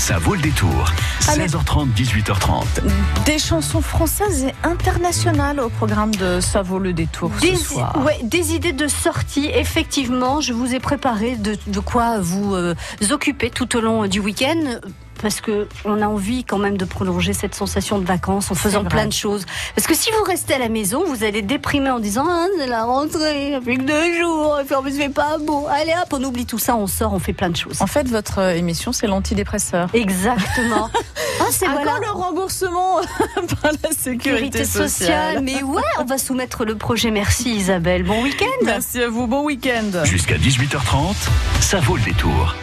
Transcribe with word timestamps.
Ça 0.00 0.16
vaut 0.18 0.34
le 0.34 0.40
détour. 0.40 0.86
16h30, 1.20 1.92
18h30. 1.94 2.64
Des 3.26 3.38
chansons 3.38 3.82
françaises 3.82 4.44
et 4.44 4.54
internationales 4.66 5.60
au 5.60 5.68
programme 5.68 6.14
de 6.14 6.40
Ça 6.40 6.62
vaut 6.62 6.78
le 6.78 6.94
détour 6.94 7.28
des, 7.42 7.54
ce 7.54 7.64
soir. 7.74 8.02
ouais, 8.02 8.18
des 8.22 8.54
idées 8.54 8.72
de 8.72 8.88
sortie, 8.88 9.50
effectivement. 9.54 10.40
Je 10.40 10.54
vous 10.54 10.74
ai 10.74 10.80
préparé 10.80 11.36
de, 11.36 11.54
de 11.66 11.80
quoi 11.80 12.18
vous 12.18 12.54
euh, 12.54 12.74
occuper 13.10 13.50
tout 13.50 13.76
au 13.76 13.82
long 13.82 14.06
du 14.06 14.20
week-end 14.20 14.80
parce 15.22 15.40
que 15.40 15.68
on 15.84 16.00
a 16.02 16.06
envie 16.06 16.44
quand 16.44 16.58
même 16.58 16.76
de 16.76 16.84
prolonger 16.84 17.32
cette 17.32 17.54
sensation 17.54 17.98
de 17.98 18.04
vacances 18.04 18.50
en 18.50 18.54
faisant 18.54 18.84
plein 18.84 19.06
de 19.06 19.12
choses. 19.12 19.46
Parce 19.74 19.86
que 19.86 19.94
si 19.94 20.10
vous 20.10 20.22
restez 20.24 20.54
à 20.54 20.58
la 20.58 20.68
maison, 20.68 21.04
vous 21.04 21.24
allez 21.24 21.42
déprimer 21.42 21.90
en 21.90 21.98
disant 21.98 22.26
ah, 22.28 22.46
c'est 22.58 22.66
la 22.66 22.84
rentrée, 22.84 23.58
plus 23.62 23.78
que 23.78 23.82
deux 23.82 24.20
jours, 24.20 24.60
et 24.60 24.64
puis 24.64 24.74
en 24.74 24.82
plus 24.82 24.96
c'est 24.96 25.08
pas 25.08 25.38
beau. 25.38 25.66
Allez 25.70 25.92
hop, 25.92 26.08
on 26.12 26.24
oublie 26.24 26.46
tout 26.46 26.58
ça, 26.58 26.76
on 26.76 26.86
sort, 26.86 27.12
on 27.12 27.18
fait 27.18 27.32
plein 27.32 27.50
de 27.50 27.56
choses. 27.56 27.80
En 27.80 27.86
fait, 27.86 28.08
votre 28.08 28.38
euh, 28.38 28.54
émission, 28.54 28.92
c'est 28.92 29.06
l'antidépresseur. 29.06 29.88
Exactement. 29.92 30.90
ah, 31.40 31.44
c'est 31.50 31.66
voilà. 31.66 31.98
le 32.00 32.10
remboursement 32.10 33.00
par 33.62 33.72
la 33.82 33.90
sécurité 33.90 34.20
Sécurité 34.20 34.64
sociale. 34.64 35.40
Mais 35.42 35.62
ouais, 35.62 35.82
on 35.98 36.04
va 36.04 36.18
soumettre 36.18 36.64
le 36.64 36.76
projet. 36.76 37.10
Merci 37.10 37.54
Isabelle. 37.54 38.02
Bon 38.02 38.22
week-end. 38.22 38.64
Merci 38.64 39.02
à 39.02 39.08
vous, 39.08 39.26
bon 39.26 39.44
week-end. 39.44 40.04
Jusqu'à 40.04 40.36
18h30, 40.36 41.14
ça 41.60 41.80
vaut 41.80 41.96
le 41.96 42.02
détour. 42.02 42.54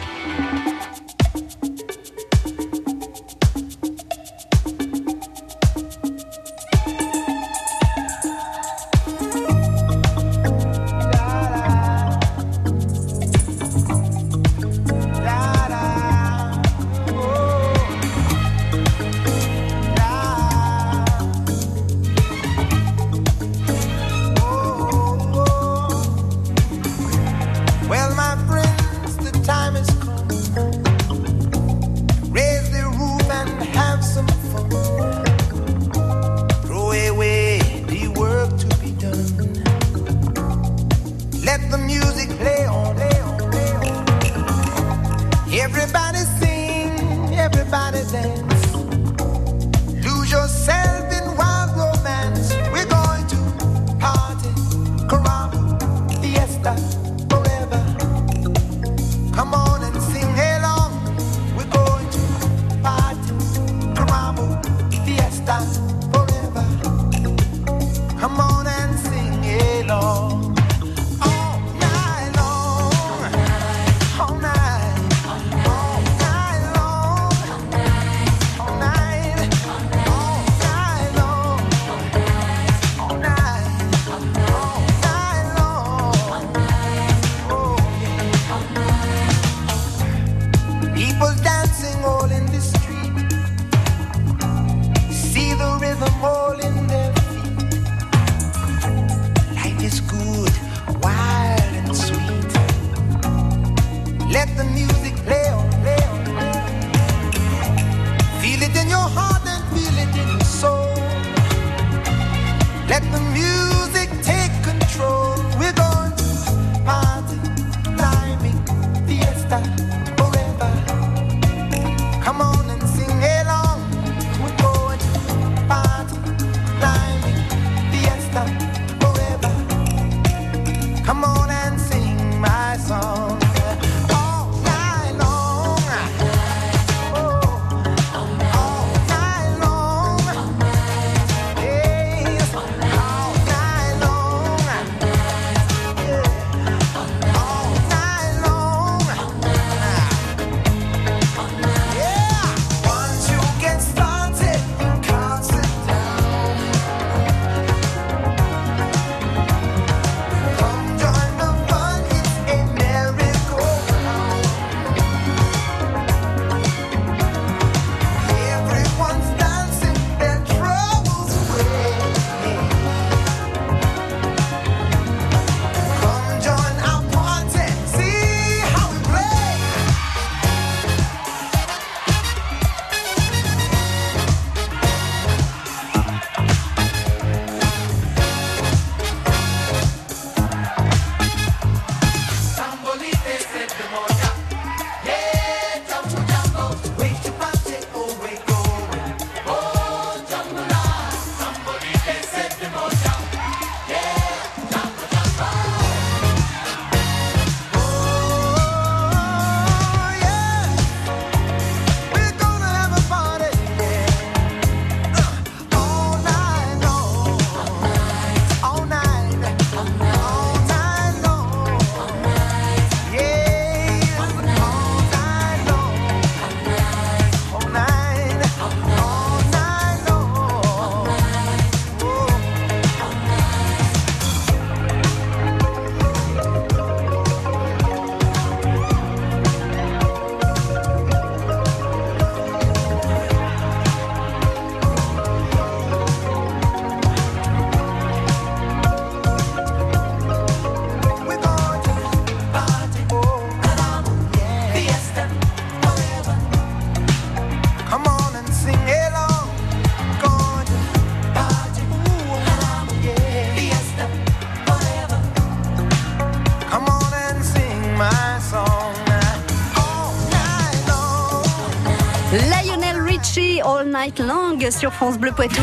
Sur 274.70 274.92
France 274.92 275.18
Bleu 275.18 275.32
Poitou. 275.32 275.62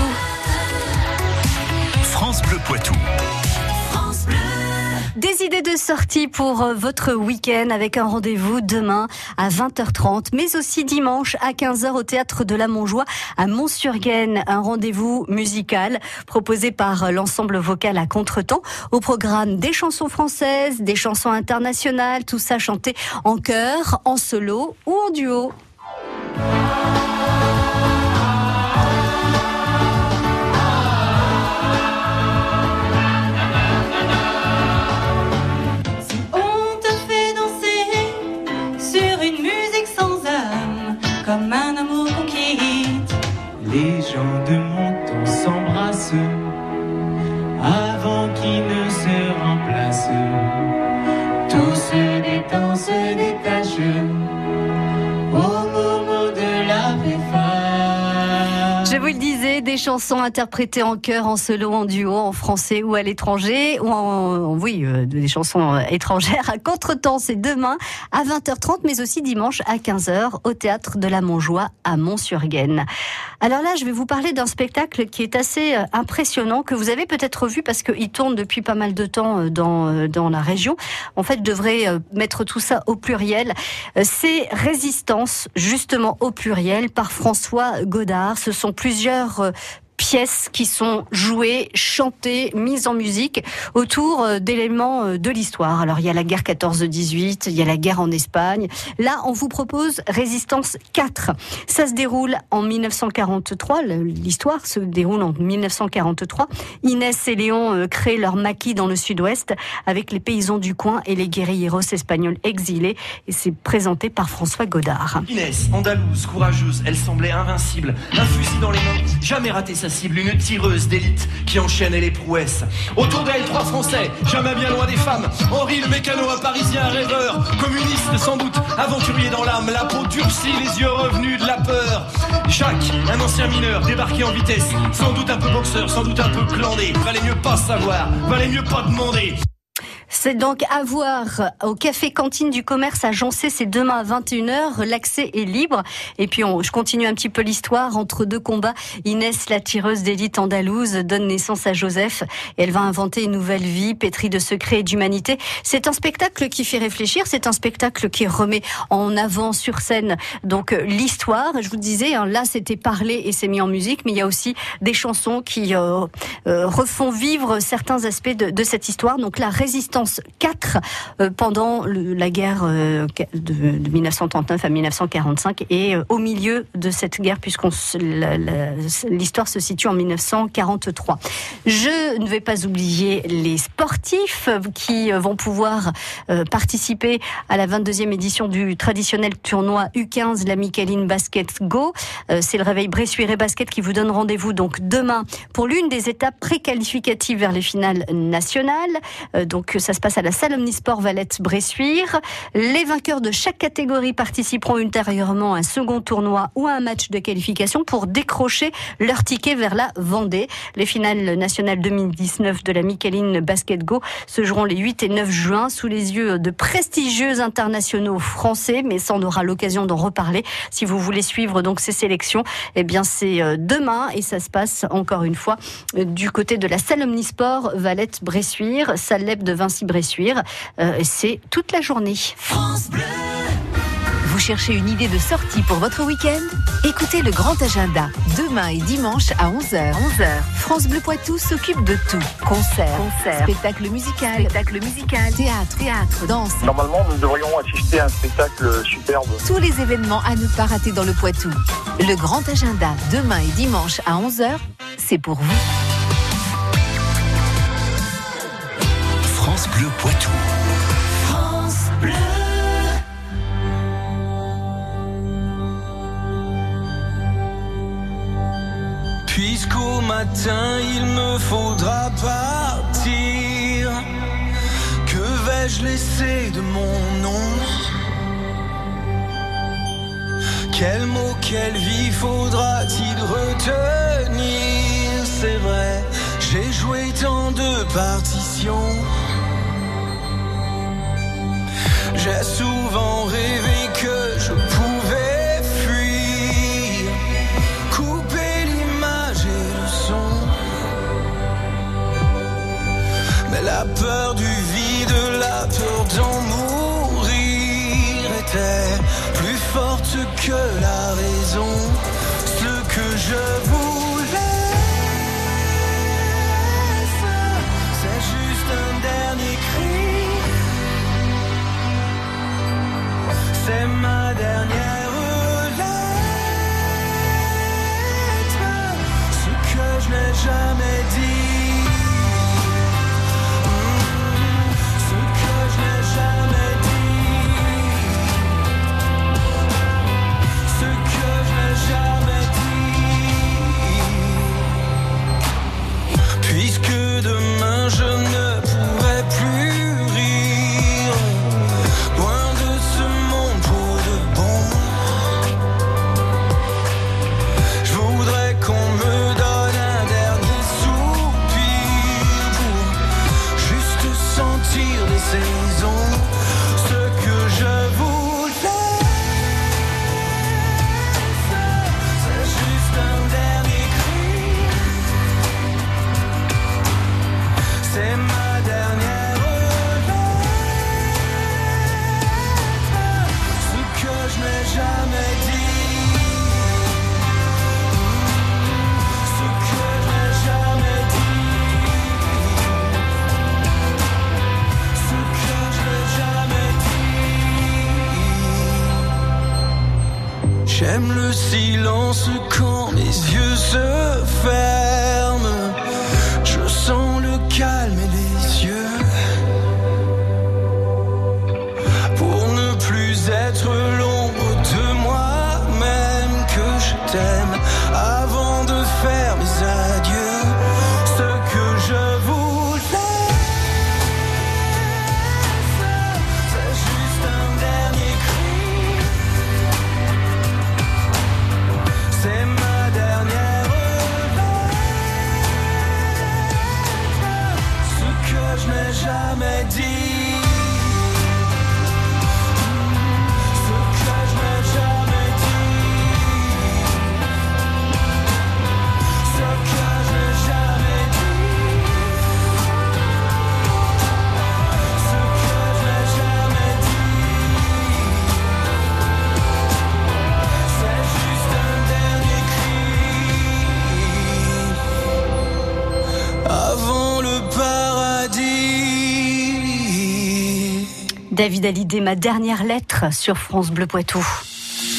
France 2.02 2.42
Bleu 2.42 2.58
Poitou. 2.66 2.94
Des 5.16 5.44
idées 5.44 5.62
de 5.62 5.78
sortie 5.78 6.28
pour 6.28 6.64
euh, 6.64 6.74
votre 6.74 7.14
week-end 7.14 7.70
avec 7.70 7.98
un 7.98 8.06
rendez-vous 8.06 8.62
demain 8.62 9.08
à 9.38 9.50
20h30, 9.50 10.30
mais 10.34 10.56
aussi 10.56 10.86
dimanche 10.86 11.36
à 11.42 11.52
15h 11.52 11.92
au 11.92 12.04
théâtre 12.04 12.46
de 12.46 12.56
la 12.56 12.68
Montjoie 12.68 13.06
à 13.38 13.46
Mont-sur-Gaine. 13.46 14.44
Un 14.48 14.62
rendez-vous 14.62 15.26
musical 15.28 16.00
proposé 16.26 16.72
par 16.72 17.12
l'ensemble 17.12 17.58
vocal 17.58 18.00
à 18.00 18.08
contretemps 18.08 18.62
au 18.92 19.02
programme 19.02 19.58
des 19.58 19.74
chansons 19.74 20.10
françaises, 20.10 20.82
des 20.82 20.96
chansons 20.96 21.32
internationales, 21.32 22.26
tout 22.26 22.40
ça 22.40 22.58
chanté 22.58 22.96
en 23.24 23.38
chœur, 23.38 24.02
en 24.04 24.18
solo 24.18 24.76
ou 24.88 24.96
en 25.08 25.12
duo. 25.12 25.52
Chansons 60.06 60.22
interprétées 60.22 60.84
en 60.84 60.98
chœur, 60.98 61.26
en 61.26 61.36
solo, 61.36 61.74
en 61.74 61.86
duo, 61.86 62.14
en 62.14 62.32
français 62.32 62.84
ou 62.84 62.94
à 62.94 63.02
l'étranger, 63.02 63.80
ou 63.80 63.88
en, 63.88 64.54
oui, 64.56 64.84
euh, 64.86 65.08
des 65.08 65.28
chansons 65.28 65.84
étrangères 65.90 66.48
à 66.48 66.60
contretemps. 66.60 67.18
C'est 67.18 67.42
demain 67.42 67.76
à 68.12 68.24
20h30, 68.24 68.82
mais 68.84 69.02
aussi 69.02 69.24
dimanche 69.24 69.64
à 69.66 69.78
15h 69.78 70.42
au 70.44 70.54
théâtre 70.54 71.00
de 71.00 71.08
la 71.08 71.22
Montjoie 71.22 71.70
à 71.84 71.98
Mont-sur-Gaine. 71.98 72.86
Alors 73.40 73.64
là, 73.64 73.74
je 73.80 73.86
vais 73.86 73.92
vous 73.92 74.06
parler 74.06 74.32
d'un 74.32 74.46
spectacle 74.46 75.08
qui 75.08 75.24
est 75.24 75.36
assez 75.36 75.74
euh, 75.74 75.86
impressionnant, 75.92 76.62
que 76.62 76.76
vous 76.76 76.90
avez 76.90 77.08
peut-être 77.08 77.48
vu 77.48 77.64
parce 77.64 77.82
qu'il 77.82 78.10
tourne 78.10 78.36
depuis 78.36 78.62
pas 78.62 78.76
mal 78.76 78.94
de 78.94 79.08
temps 79.08 79.40
euh, 79.40 79.50
dans, 79.50 80.08
dans 80.08 80.30
la 80.30 80.42
région. 80.42 80.78
En 81.16 81.24
fait, 81.24 81.38
je 81.38 81.44
devrais 81.44 81.86
mettre 82.14 82.44
tout 82.44 82.60
ça 82.60 82.84
au 82.86 82.96
pluriel. 82.96 83.54
C'est 84.04 84.50
Résistance, 84.52 85.48
justement 85.56 86.18
au 86.20 86.30
pluriel, 86.30 86.92
par 86.92 87.12
François 87.12 87.84
Godard. 87.86 88.38
Ce 88.38 88.52
sont 88.52 88.72
plusieurs 88.72 89.52
pièces 89.98 90.50
qui 90.52 90.66
sont 90.66 91.06
jouées, 91.12 91.70
chantées, 91.74 92.52
mises 92.56 92.88
en 92.88 92.94
musique 92.94 93.44
autour 93.74 94.24
euh, 94.24 94.40
d'éléments 94.40 95.04
euh, 95.06 95.18
de 95.18 95.30
l'histoire. 95.30 95.82
Alors 95.82 96.00
il 96.00 96.06
y 96.06 96.10
a 96.10 96.14
la 96.14 96.24
guerre 96.24 96.42
14-18, 96.44 97.44
il 97.48 97.54
y 97.54 97.62
a 97.62 97.66
la 97.66 97.78
guerre 97.78 98.00
en 98.02 98.12
Espagne. 98.12 98.68
Là, 99.00 99.22
on 99.26 99.32
vous 99.32 99.48
propose 99.48 100.02
Résistance 100.08 100.78
4. 100.94 101.32
Ça 101.68 101.88
se 101.88 101.94
déroule 101.94 102.36
en 102.52 102.62
1943, 102.62 103.82
le- 103.84 104.04
l'histoire 104.04 104.66
se 104.66 104.80
déroule 104.80 105.24
en 105.24 105.34
1943. 105.38 106.48
Inès 106.84 107.28
et 107.28 107.36
Léon 107.36 107.74
euh, 107.74 107.88
créent 107.88 108.18
leur 108.18 108.36
maquis 108.36 108.74
dans 108.74 108.88
le 108.88 108.96
sud-ouest 108.96 109.54
avec 109.86 110.12
les 110.12 110.20
paysans 110.20 110.58
du 110.58 110.76
coin 110.76 111.02
et 111.06 111.16
les 111.16 111.28
guerrilleros 111.28 111.82
espagnols 111.92 112.38
exilés 112.44 112.96
et 113.28 113.32
c'est 113.32 113.52
présenté 113.56 114.10
par 114.10 114.30
François 114.30 114.66
Godard. 114.66 115.22
Inès, 115.30 115.68
andalouse, 115.74 116.26
courageuse, 116.26 116.84
elle 116.86 116.96
semblait 116.98 117.32
invincible. 117.32 117.96
Un 118.14 118.26
fusil 118.26 118.60
dans 118.62 118.72
les 118.72 118.80
mains, 118.80 119.02
jamais 119.22 119.52
raté 119.52 119.76
sa 119.76 119.85
Une 119.86 120.36
tireuse 120.40 120.88
d'élite 120.88 121.30
qui 121.46 121.60
enchaînait 121.60 122.02
les 122.02 122.10
prouesses. 122.10 122.64
Autour 122.96 123.24
d'elle, 123.24 123.44
trois 123.46 123.64
Français, 123.64 124.10
jamais 124.26 124.56
bien 124.56 124.72
loin 124.72 124.88
des 124.88 124.98
femmes. 124.98 125.28
Henri 125.52 125.80
le 125.80 125.88
mécano, 125.88 126.28
un 126.28 126.40
parisien 126.40 126.88
rêveur. 126.88 127.48
Communiste 127.62 128.18
sans 128.18 128.36
doute, 128.36 128.56
aventurier 128.80 129.30
dans 129.30 129.44
l'âme. 129.44 129.70
La 129.72 129.86
peau 129.86 130.04
durcie, 130.08 130.54
les 130.60 130.82
yeux 130.82 130.90
revenus 130.90 131.40
de 131.40 131.46
la 131.46 131.58
peur. 131.58 132.08
Jacques, 132.48 132.92
un 133.14 133.20
ancien 133.20 133.48
mineur, 133.48 133.82
débarqué 133.86 134.24
en 134.24 134.32
vitesse. 134.32 134.70
Sans 134.92 135.12
doute 135.14 135.30
un 135.30 135.38
peu 135.38 135.50
boxeur, 135.52 135.88
sans 135.88 136.04
doute 136.04 136.20
un 136.20 136.30
peu 136.30 136.46
clandé. 136.46 136.92
Valait 137.04 137.22
mieux 137.22 137.36
pas 137.36 137.56
savoir, 137.56 138.10
valait 138.28 138.48
mieux 138.48 138.64
pas 138.64 138.82
demander. 138.90 139.36
C'est 140.18 140.34
donc 140.34 140.64
à 140.72 140.84
voir 140.84 141.52
au 141.62 141.76
café 141.76 142.12
cantine 142.12 142.50
du 142.50 142.64
commerce 142.64 143.04
à 143.04 143.12
Jancé, 143.12 143.50
c'est 143.50 143.66
demain 143.66 143.98
à 143.98 144.04
21h, 144.04 144.84
l'accès 144.84 145.30
est 145.34 145.46
libre. 145.46 145.84
Et 146.18 146.28
puis 146.28 146.44
on, 146.44 146.64
je 146.64 146.72
continue 146.72 147.06
un 147.06 147.14
petit 147.14 147.30
peu 147.30 147.42
l'histoire 147.42 147.98
entre 147.98 148.26
deux 148.26 148.40
combats. 148.40 148.74
Inès, 149.04 149.50
la 149.50 149.60
tireuse 149.60 150.04
d'élite 150.04 150.40
andalouse, 150.40 150.94
donne 150.94 151.28
naissance 151.28 151.68
à 151.68 151.74
Joseph 151.74 152.24
elle 152.58 152.72
va 152.72 152.80
inventer 152.80 153.24
une 153.24 153.32
nouvelle 153.32 153.62
vie 153.62 153.94
pétrie 153.94 154.30
de 154.30 154.40
secrets 154.40 154.80
et 154.80 154.84
d'humanité. 154.84 155.38
C'est 155.64 155.88
un 155.88 155.94
spectacle 155.94 156.50
qui 156.50 156.64
fait 156.64 156.78
réfléchir, 156.78 157.24
c'est 157.26 157.46
un 157.46 157.52
spectacle 157.52 158.10
qui 158.10 158.26
remet 158.26 158.62
en 158.90 159.16
avant 159.18 159.52
sur 159.52 159.80
scène 159.80 160.18
donc 160.44 160.72
l'histoire. 160.72 161.62
Je 161.62 161.70
vous 161.70 161.78
disais, 161.78 162.16
hein, 162.16 162.26
là 162.26 162.44
c'était 162.46 162.78
parlé 162.78 163.22
et 163.26 163.32
c'est 163.32 163.48
mis 163.48 163.62
en 163.62 163.68
musique, 163.68 164.06
mais 164.06 164.12
il 164.12 164.18
y 164.18 164.22
a 164.22 164.28
aussi 164.28 164.56
des 164.82 164.94
chansons 164.94 165.42
qui 165.42 165.76
euh, 165.76 166.06
euh, 166.48 166.68
refont 166.68 167.12
vivre 167.12 167.60
certains 167.60 168.06
aspects 168.06 168.36
de, 168.36 168.50
de 168.50 168.64
cette 168.64 168.90
histoire. 168.90 169.18
Donc 169.18 169.40
la 169.40 169.50
résistance 169.50 170.05
4 170.40 170.78
euh, 171.22 171.30
pendant 171.36 171.86
la 171.86 172.30
guerre 172.30 172.62
euh, 172.64 173.08
de, 173.34 173.78
de 173.78 173.90
1939 173.90 174.64
à 174.64 174.70
1945 174.70 175.66
et 175.70 175.96
euh, 175.96 176.04
au 176.10 176.18
milieu 176.18 176.66
de 176.76 176.90
cette 176.90 177.22
guerre 177.22 177.40
puisqu'on 177.40 177.70
l'histoire 179.10 179.48
se 179.48 179.60
situe 179.60 179.88
en 179.88 179.94
1943. 179.94 181.20
Je 181.66 182.20
ne 182.20 182.28
vais 182.28 182.40
pas 182.40 182.66
oublier 182.66 183.22
les 183.28 183.58
sportifs 183.58 184.50
qui 184.74 185.12
vont 185.12 185.36
pouvoir 185.36 185.92
participer 186.50 187.20
à 187.50 187.58
la 187.58 187.68
22e 187.68 188.12
édition 188.12 188.48
du 188.48 188.78
traditionnel 188.78 189.36
tournoi 189.38 189.86
U15 189.96 190.48
la 190.48 190.56
Micheline 190.56 191.08
Basket 191.08 191.62
Go. 191.62 191.94
C'est 192.42 192.58
le 192.58 192.64
réveil 192.64 192.88
Bressuire 192.88 193.30
et 193.30 193.38
Basket 193.38 193.70
qui 193.70 193.82
vous 193.82 193.94
donne 193.94 194.12
rendez-vous 194.12 194.54
donc 194.54 194.80
demain 194.82 195.24
pour 195.54 195.68
l'une 195.68 195.90
des 195.90 196.10
étapes 196.10 196.40
préqualificatives 196.40 197.40
vers 197.40 197.52
les 197.52 197.62
finales 197.62 198.06
nationales. 198.12 199.00
Donc 199.46 199.76
ça 199.86 199.94
se 199.94 200.00
passe 200.00 200.18
à 200.18 200.24
la 200.24 200.32
salle 200.32 200.54
Omnisport 200.54 201.00
Valette 201.00 201.40
Bressuire. 201.40 202.20
Les 202.56 202.86
vainqueurs 202.86 203.22
de 203.22 203.30
chaque 203.30 203.60
catégorie 203.60 204.14
participeront 204.14 204.80
ultérieurement 204.80 205.54
à 205.54 205.60
un 205.60 205.64
second 205.64 206.02
tournoi 206.02 206.50
ou 206.56 206.66
à 206.66 206.72
un 206.72 206.80
match 206.80 207.12
de 207.12 207.20
qualification 207.20 207.84
pour 207.84 208.08
décrocher 208.08 208.72
leur 209.00 209.24
ticket 209.24 209.54
vers 209.54 209.76
la 209.76 209.92
Vendée. 209.96 210.48
Les 210.76 210.88
finales 210.88 211.38
nationales 211.38 211.82
2019 211.82 212.64
de 212.64 212.72
la 212.72 212.82
Micheline 212.82 213.42
Basket 213.42 213.86
Go 213.86 214.02
se 214.26 214.44
joueront 214.44 214.64
les 214.64 214.78
8 214.78 215.04
et 215.04 215.10
9 215.10 215.30
juin 215.30 215.70
sous 215.70 215.86
les 215.86 216.16
yeux 216.16 216.40
de 216.40 216.50
prestigieux 216.50 217.40
internationaux 217.40 218.18
français, 218.18 218.82
mais 218.84 218.98
ça 218.98 219.14
on 219.14 219.22
aura 219.22 219.44
l'occasion 219.44 219.86
d'en 219.86 219.98
reparler. 219.98 220.44
Si 220.72 220.86
vous 220.86 220.98
voulez 220.98 221.22
suivre 221.22 221.62
donc 221.62 221.80
ces 221.80 221.92
sélections, 221.92 222.44
eh 222.76 222.84
bien 222.84 223.04
c'est 223.04 223.40
euh, 223.44 223.56
demain 223.60 224.10
et 224.16 224.24
ça 224.24 224.40
se 224.40 224.50
passe 224.50 224.88
encore 224.90 225.26
une 225.26 225.36
fois 225.36 225.58
euh, 225.96 226.06
du 226.06 226.32
côté 226.32 226.58
de 226.58 226.68
la 226.68 226.80
salle 226.80 227.04
Omnisport 227.04 227.74
Valette 227.76 228.24
Bressuire, 228.24 228.98
salle 228.98 229.26
de 229.26 229.54
Vinci 229.54 229.75
Euh, 230.80 231.00
c'est 231.04 231.40
toute 231.50 231.72
la 231.72 231.82
journée. 231.82 232.16
Vous 234.36 234.40
cherchez 234.40 234.74
une 234.74 234.90
idée 234.90 235.08
de 235.08 235.18
sortie 235.18 235.62
pour 235.62 235.78
votre 235.78 236.04
week-end? 236.04 236.42
Écoutez 236.84 237.22
le 237.22 237.32
grand 237.32 237.62
agenda. 237.62 238.10
Demain 238.38 238.68
et 238.68 238.80
dimanche 238.80 239.32
à 239.40 239.50
11h. 239.50 239.94
11h. 239.94 240.28
France 240.58 240.88
Bleu 240.88 241.00
Poitou 241.00 241.38
s'occupe 241.38 241.82
de 241.86 241.98
tout. 242.10 242.20
Concerts, 242.46 243.00
spectacle 243.44 243.90
musical, 243.90 244.42
spectacle 244.42 244.84
musical, 244.84 245.34
théâtre, 245.34 245.78
théâtre, 245.78 246.28
danse. 246.28 246.52
Normalement, 246.64 247.06
nous 247.10 247.18
devrions 247.18 247.48
assister 247.60 248.02
à 248.02 248.06
un 248.06 248.10
spectacle 248.10 248.84
superbe. 248.84 249.30
Tous 249.48 249.58
les 249.58 249.80
événements 249.80 250.22
à 250.28 250.36
ne 250.36 250.48
pas 250.48 250.66
rater 250.66 250.92
dans 250.92 251.06
le 251.06 251.14
Poitou. 251.14 251.50
Le 252.00 252.16
grand 252.16 252.48
agenda, 252.50 252.90
demain 253.14 253.40
et 253.40 253.52
dimanche 253.56 254.02
à 254.06 254.16
11h, 254.20 254.58
c'est 254.98 255.18
pour 255.18 255.36
vous. 255.36 255.95
France 259.76 259.80
Bleu 259.80 259.90
Poitou. 260.00 260.30
Puisqu'au 269.28 270.02
matin 270.02 270.80
il 270.96 271.06
me 271.06 271.38
faudra 271.38 272.10
partir, 272.22 273.92
que 275.08 275.18
vais-je 275.46 275.84
laisser 275.84 276.52
de 276.52 276.62
mon 276.62 277.22
nom? 277.22 277.32
Quel 280.72 281.06
mot, 281.06 281.36
quelle 281.42 281.78
vie 281.78 282.12
faudra-t-il 282.12 283.18
retenir? 283.22 284.46
C'est 285.26 285.58
vrai, 285.58 286.04
j'ai 286.40 286.72
joué 286.72 287.14
tant 287.22 287.52
de 287.52 287.84
partitions. 287.94 288.96
J'ai 292.38 292.44
souvent 292.44 293.24
rêvé 293.26 293.90
que 293.94 294.40
je 294.40 294.52
pouvais 294.52 295.62
fuir, 295.84 297.12
couper 297.96 298.66
l'image 298.66 299.46
et 299.46 299.68
le 299.80 299.88
son. 299.88 300.32
Mais 303.52 303.62
la 303.62 303.86
peur 303.86 304.36
du 304.36 304.44
vide, 304.74 305.16
la 305.40 305.66
peur 305.68 306.06
d'en 306.18 306.42
mourir 306.42 308.26
était 308.42 309.02
plus 309.36 309.60
forte 309.74 310.18
que 310.46 310.82
la 310.82 311.14
raison. 311.14 311.74
Ce 312.60 312.96
que 312.96 313.18
je 313.18 313.65
set 323.66 323.88
my 323.88 324.15
silence 401.56 402.30
quand 402.50 402.92
mes 402.92 403.16
yeux 403.34 403.56
se 403.56 403.78
ferment. 404.44 404.75
David 471.46 471.68
Hallyday, 471.68 472.02
ma 472.02 472.16
dernière 472.16 472.64
lettre 472.64 473.14
sur 473.14 473.38
France 473.38 473.70
Bleu 473.70 473.86
Poitou. 473.86 474.18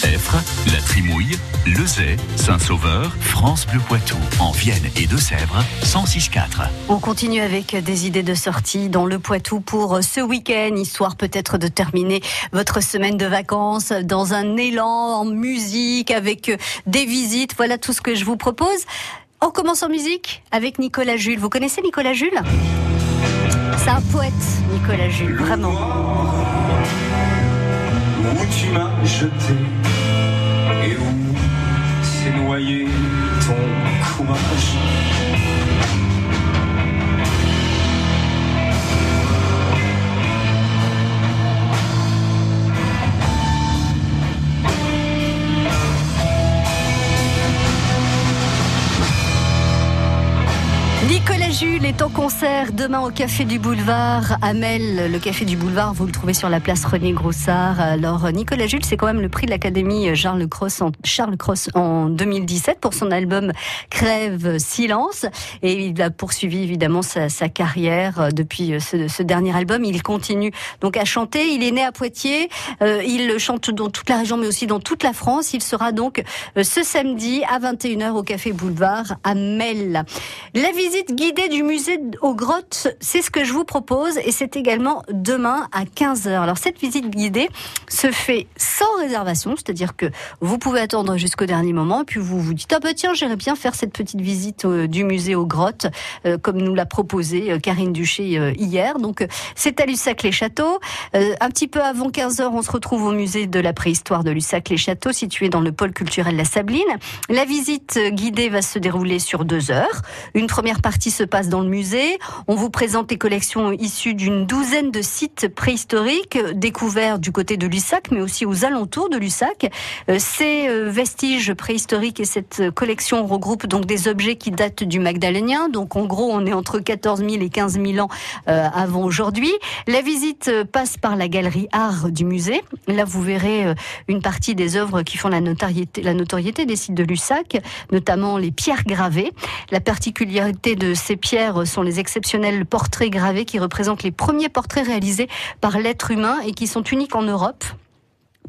Effre, 0.04 0.36
La 0.72 0.80
Trimouille, 0.80 1.36
Lezay, 1.66 2.16
Saint-Sauveur, 2.36 3.12
France 3.18 3.66
Bleu 3.66 3.80
Poitou, 3.80 4.14
en 4.38 4.52
Vienne 4.52 4.84
et 4.94 5.08
Deux-Sèvres, 5.08 5.64
106.4. 5.82 6.68
On 6.88 7.00
continue 7.00 7.40
avec 7.40 7.74
des 7.74 8.06
idées 8.06 8.22
de 8.22 8.34
sortie 8.34 8.88
dans 8.88 9.06
le 9.06 9.18
Poitou 9.18 9.58
pour 9.58 9.98
ce 10.04 10.20
week-end, 10.20 10.76
histoire 10.76 11.16
peut-être 11.16 11.58
de 11.58 11.66
terminer 11.66 12.22
votre 12.52 12.80
semaine 12.80 13.16
de 13.16 13.26
vacances 13.26 13.90
dans 13.90 14.32
un 14.32 14.56
élan 14.56 14.86
en 14.86 15.24
musique, 15.24 16.12
avec 16.12 16.52
des 16.86 17.06
visites. 17.06 17.56
Voilà 17.56 17.76
tout 17.76 17.92
ce 17.92 18.00
que 18.00 18.14
je 18.14 18.24
vous 18.24 18.36
propose. 18.36 18.84
On 19.40 19.50
commence 19.50 19.82
en 19.82 19.88
musique 19.88 20.44
avec 20.52 20.78
Nicolas 20.78 21.16
Jules. 21.16 21.40
Vous 21.40 21.50
connaissez 21.50 21.82
Nicolas 21.82 22.12
Jules? 22.12 22.40
C'est 23.86 23.92
un 23.92 24.00
poète, 24.00 24.32
Nicolas 24.72 25.08
Jules, 25.08 25.36
vraiment. 25.36 25.70
Où 28.20 28.46
tu 28.50 28.70
m'as 28.70 28.90
jeté 29.04 29.54
et 30.84 30.96
où 30.96 32.02
s'est 32.02 32.36
noyé 32.36 32.88
ton 33.46 33.54
courage. 34.16 34.74
Nicolas 51.08 51.50
Jules 51.50 51.75
est 51.84 52.00
en 52.00 52.08
concert 52.08 52.72
demain 52.72 53.00
au 53.00 53.10
Café 53.10 53.44
du 53.44 53.58
Boulevard. 53.58 54.38
Amel, 54.40 55.12
le 55.12 55.18
Café 55.18 55.44
du 55.44 55.56
Boulevard, 55.56 55.92
vous 55.92 56.06
le 56.06 56.12
trouvez 56.12 56.32
sur 56.32 56.48
la 56.48 56.58
place 56.58 56.84
René 56.84 57.12
Groussard. 57.12 57.80
Alors, 57.80 58.30
Nicolas 58.32 58.66
Jules, 58.66 58.84
c'est 58.84 58.96
quand 58.96 59.06
même 59.06 59.20
le 59.20 59.28
prix 59.28 59.44
de 59.44 59.50
l'Académie 59.50 60.14
Charles 60.16 60.48
Cross 60.48 60.80
en, 60.80 60.92
Charles 61.04 61.36
Cross 61.36 61.68
en 61.74 62.06
2017 62.06 62.80
pour 62.80 62.94
son 62.94 63.10
album 63.10 63.52
Crève 63.90 64.58
Silence. 64.58 65.26
Et 65.62 65.88
il 65.88 66.00
a 66.00 66.10
poursuivi 66.10 66.62
évidemment 66.62 67.02
sa, 67.02 67.28
carrière 67.48 68.28
depuis 68.32 68.80
ce, 68.80 69.08
ce, 69.08 69.22
dernier 69.22 69.54
album. 69.54 69.84
Il 69.84 70.02
continue 70.02 70.52
donc 70.80 70.96
à 70.96 71.04
chanter. 71.04 71.48
Il 71.52 71.62
est 71.62 71.72
né 71.72 71.82
à 71.82 71.92
Poitiers. 71.92 72.48
Euh, 72.80 73.02
il 73.04 73.38
chante 73.38 73.70
dans 73.70 73.90
toute 73.90 74.08
la 74.08 74.18
région, 74.18 74.36
mais 74.38 74.46
aussi 74.46 74.66
dans 74.66 74.80
toute 74.80 75.02
la 75.02 75.12
France. 75.12 75.52
Il 75.52 75.62
sera 75.62 75.92
donc 75.92 76.22
euh, 76.56 76.62
ce 76.62 76.82
samedi 76.82 77.42
à 77.44 77.58
21h 77.58 78.12
au 78.12 78.22
Café 78.22 78.52
Boulevard 78.52 79.16
à 79.24 79.34
Mel. 79.34 80.04
La 80.54 80.72
visite 80.72 81.14
guidée 81.14 81.48
du 81.48 81.65
musée 81.66 82.00
aux 82.22 82.34
grottes, 82.34 82.88
c'est 83.00 83.20
ce 83.20 83.30
que 83.30 83.44
je 83.44 83.52
vous 83.52 83.64
propose 83.64 84.16
et 84.18 84.30
c'est 84.30 84.56
également 84.56 85.02
demain 85.10 85.68
à 85.72 85.84
15h. 85.84 86.30
Alors 86.30 86.58
cette 86.58 86.78
visite 86.78 87.10
guidée 87.10 87.48
se 87.88 88.10
fait 88.10 88.46
sans 88.56 88.96
réservation, 88.98 89.54
c'est-à-dire 89.56 89.96
que 89.96 90.06
vous 90.40 90.58
pouvez 90.58 90.80
attendre 90.80 91.16
jusqu'au 91.16 91.44
dernier 91.44 91.72
moment 91.72 92.02
et 92.02 92.04
puis 92.04 92.20
vous 92.20 92.40
vous 92.40 92.54
dites 92.54 92.72
ah 92.72 92.78
bah 92.80 92.94
tiens 92.94 93.14
j'irais 93.14 93.36
bien 93.36 93.56
faire 93.56 93.74
cette 93.74 93.92
petite 93.92 94.20
visite 94.20 94.64
euh, 94.64 94.86
du 94.86 95.04
musée 95.04 95.34
aux 95.34 95.46
grottes 95.46 95.86
euh, 96.24 96.38
comme 96.38 96.58
nous 96.58 96.74
l'a 96.74 96.86
proposé 96.86 97.50
euh, 97.50 97.58
Karine 97.58 97.92
Duché 97.92 98.54
hier. 98.56 98.98
Donc 98.98 99.26
c'est 99.54 99.80
à 99.80 99.86
Lussac-les-Châteaux. 99.86 100.78
Un 101.14 101.48
petit 101.48 101.68
peu 101.68 101.82
avant 101.82 102.10
15h, 102.10 102.48
on 102.52 102.62
se 102.62 102.70
retrouve 102.70 103.04
au 103.04 103.12
musée 103.12 103.46
de 103.46 103.60
la 103.60 103.72
préhistoire 103.72 104.24
de 104.24 104.30
Lussac-les-Châteaux 104.30 105.12
situé 105.12 105.48
dans 105.48 105.60
le 105.60 105.72
pôle 105.72 105.92
culturel 105.92 106.36
La 106.36 106.44
Sabline. 106.44 106.82
La 107.28 107.44
visite 107.44 107.98
guidée 108.12 108.48
va 108.48 108.62
se 108.62 108.78
dérouler 108.78 109.18
sur 109.18 109.44
deux 109.44 109.70
heures. 109.70 110.02
Une 110.34 110.46
première 110.46 110.80
partie 110.80 111.10
se 111.10 111.24
passe 111.24 111.48
dans 111.48 111.55
le 111.60 111.68
musée. 111.68 112.18
On 112.48 112.54
vous 112.54 112.70
présente 112.70 113.10
les 113.10 113.18
collections 113.18 113.72
issues 113.72 114.14
d'une 114.14 114.46
douzaine 114.46 114.90
de 114.90 115.02
sites 115.02 115.48
préhistoriques 115.48 116.38
découverts 116.54 117.18
du 117.18 117.32
côté 117.32 117.56
de 117.56 117.66
Lussac, 117.66 118.10
mais 118.10 118.20
aussi 118.20 118.46
aux 118.46 118.64
alentours 118.64 119.08
de 119.08 119.16
Lussac. 119.16 119.70
Euh, 120.10 120.16
Ces 120.18 120.68
euh, 120.68 120.90
vestiges 120.90 121.54
préhistoriques 121.54 122.20
et 122.20 122.24
cette 122.24 122.70
collection 122.74 123.26
regroupent 123.26 123.66
donc 123.66 123.86
des 123.86 124.08
objets 124.08 124.36
qui 124.36 124.50
datent 124.50 124.84
du 124.84 124.98
Magdalénien. 124.98 125.68
Donc 125.68 125.96
en 125.96 126.04
gros, 126.06 126.30
on 126.32 126.46
est 126.46 126.52
entre 126.52 126.78
14 126.78 127.20
000 127.20 127.42
et 127.42 127.48
15 127.48 127.80
000 127.80 127.98
ans 128.04 128.08
euh, 128.48 128.68
avant 128.74 129.02
aujourd'hui. 129.02 129.52
La 129.86 130.00
visite 130.00 130.50
passe 130.72 130.96
par 130.96 131.16
la 131.16 131.28
galerie 131.28 131.68
art 131.72 132.10
du 132.10 132.24
musée. 132.24 132.62
Là, 132.88 133.04
vous 133.04 133.22
verrez 133.22 133.74
une 134.08 134.20
partie 134.20 134.54
des 134.54 134.76
œuvres 134.76 135.02
qui 135.02 135.16
font 135.16 135.28
la 135.28 135.40
notoriété, 135.40 136.02
la 136.02 136.14
notoriété 136.14 136.66
des 136.66 136.76
sites 136.76 136.94
de 136.94 137.02
Lussac, 137.02 137.58
notamment 137.92 138.38
les 138.38 138.50
pierres 138.50 138.84
gravées. 138.84 139.32
La 139.70 139.80
particularité 139.80 140.76
de 140.76 140.94
ces 140.94 141.16
pierres 141.16 141.45
sont 141.64 141.82
les 141.82 142.00
exceptionnels 142.00 142.66
portraits 142.66 143.10
gravés 143.10 143.44
qui 143.44 143.58
représentent 143.58 144.02
les 144.02 144.10
premiers 144.10 144.48
portraits 144.48 144.86
réalisés 144.86 145.28
par 145.60 145.78
l'être 145.78 146.10
humain 146.10 146.38
et 146.44 146.52
qui 146.52 146.66
sont 146.66 146.82
uniques 146.82 147.14
en 147.14 147.22
Europe 147.22 147.64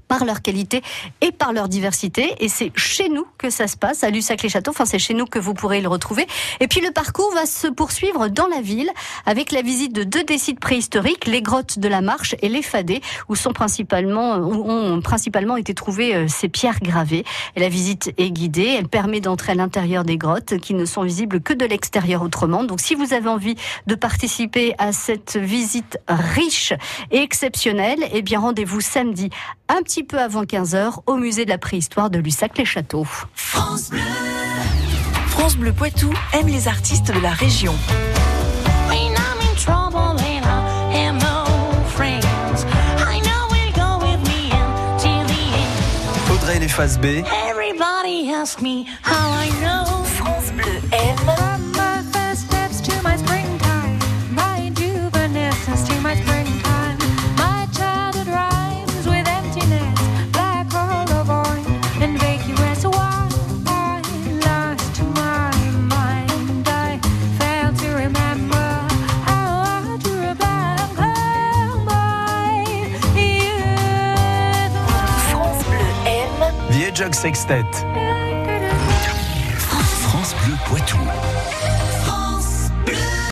par 0.08 0.26
leur 0.26 0.42
qualité 0.42 0.82
et 1.22 1.32
par 1.32 1.54
leur 1.54 1.68
diversité. 1.68 2.36
Et 2.40 2.50
c'est 2.50 2.72
chez 2.76 3.10
nous 3.10 3.26
que 3.38 3.50
ça 3.50 3.68
se 3.68 3.78
passe, 3.78 4.04
à 4.04 4.10
Lussac-les-Châteaux. 4.10 4.72
Enfin, 4.72 4.86
c'est 4.86 5.00
chez 5.00 5.14
nous 5.14 5.26
que 5.26 5.40
vous 5.40 5.54
pourrez 5.54 5.82
le 5.82 5.88
retrouver. 5.88 6.26
Et 6.60 6.68
puis 6.68 6.82
le 6.82 6.92
parcours 6.92 7.32
va 7.34 7.46
se 7.46 7.68
poursuivre 7.68 8.28
dans 8.28 8.48
la 8.48 8.62
ville 8.62 8.90
avec 9.26 9.52
la 9.52 9.62
visite 9.62 9.94
de 9.94 10.04
deux 10.04 10.24
des 10.24 10.38
sites 10.38 10.60
préhistoriques, 10.60 11.26
les 11.26 11.42
grottes 11.42 11.80
de 11.80 11.88
la 11.88 12.02
Marche 12.02 12.36
et 12.42 12.50
les 12.50 12.62
Fadets, 12.62 13.02
où 13.30 13.36
sont 13.36 13.54
principalement, 13.54 14.38
où 14.38 14.70
ont 14.70 15.02
principalement 15.02 15.58
été 15.58 15.74
trouvées 15.74 16.16
euh, 16.16 16.28
ces 16.28 16.50
pierres 16.50 16.80
gravées. 16.82 17.24
Et 17.56 17.60
la 17.60 17.70
visite 17.70 18.14
est 18.18 18.32
guidée. 18.32 18.76
Elle 18.78 18.88
permet 18.88 19.20
d'entrer 19.20 19.54
à 19.54 19.56
l'intérieur 19.56 20.04
des 20.04 20.18
grottes 20.18 20.58
qui 20.60 20.74
ne 20.74 20.86
sont 20.86 21.04
visibles 21.04 21.42
que 21.42 21.54
de 21.54 21.66
l'extérieur 21.66 22.22
autrement. 22.22 22.64
Donc, 22.64 22.80
si 22.82 22.96
vous 22.96 23.14
avez 23.14 23.30
envie 23.30 23.56
de 23.88 23.96
participer 23.96 24.74
à 24.78 24.92
cette 24.92 25.38
visite 25.38 26.00
riche 26.08 26.74
et 27.12 27.18
exceptionnelle, 27.18 28.00
eh 28.12 28.22
bien, 28.22 28.40
rendez-vous 28.40 28.82
samedi 28.82 29.30
un 29.70 29.82
petit 29.82 30.04
peu 30.04 30.20
avant 30.20 30.44
15h 30.44 31.02
au 31.06 31.16
musée 31.16 31.46
de 31.46 31.50
la 31.50 31.58
préhistoire 31.58 32.10
de 32.10 32.20
Lussac-les-Châteaux. 32.20 33.08
France 33.34 33.90
Bleu. 33.90 34.00
France 35.28 35.58
Bleu 35.58 35.74
Poitou 35.74 36.12
aime 36.34 36.48
les 36.48 36.68
artistes 36.68 37.14
de 37.14 37.20
la 37.20 37.32
région. 37.32 37.76
Audrey 46.34 46.60
les 46.60 46.68
faces 46.68 46.98
B. 46.98 47.24
Everybody 47.50 48.32
asks 48.34 48.62
me 48.62 48.86
how 49.04 49.32
I 49.32 49.50
know. 49.62 50.04
France 50.04 50.52
Bleu 50.54 50.82
aime. 50.92 51.77
Sextet. 77.28 77.97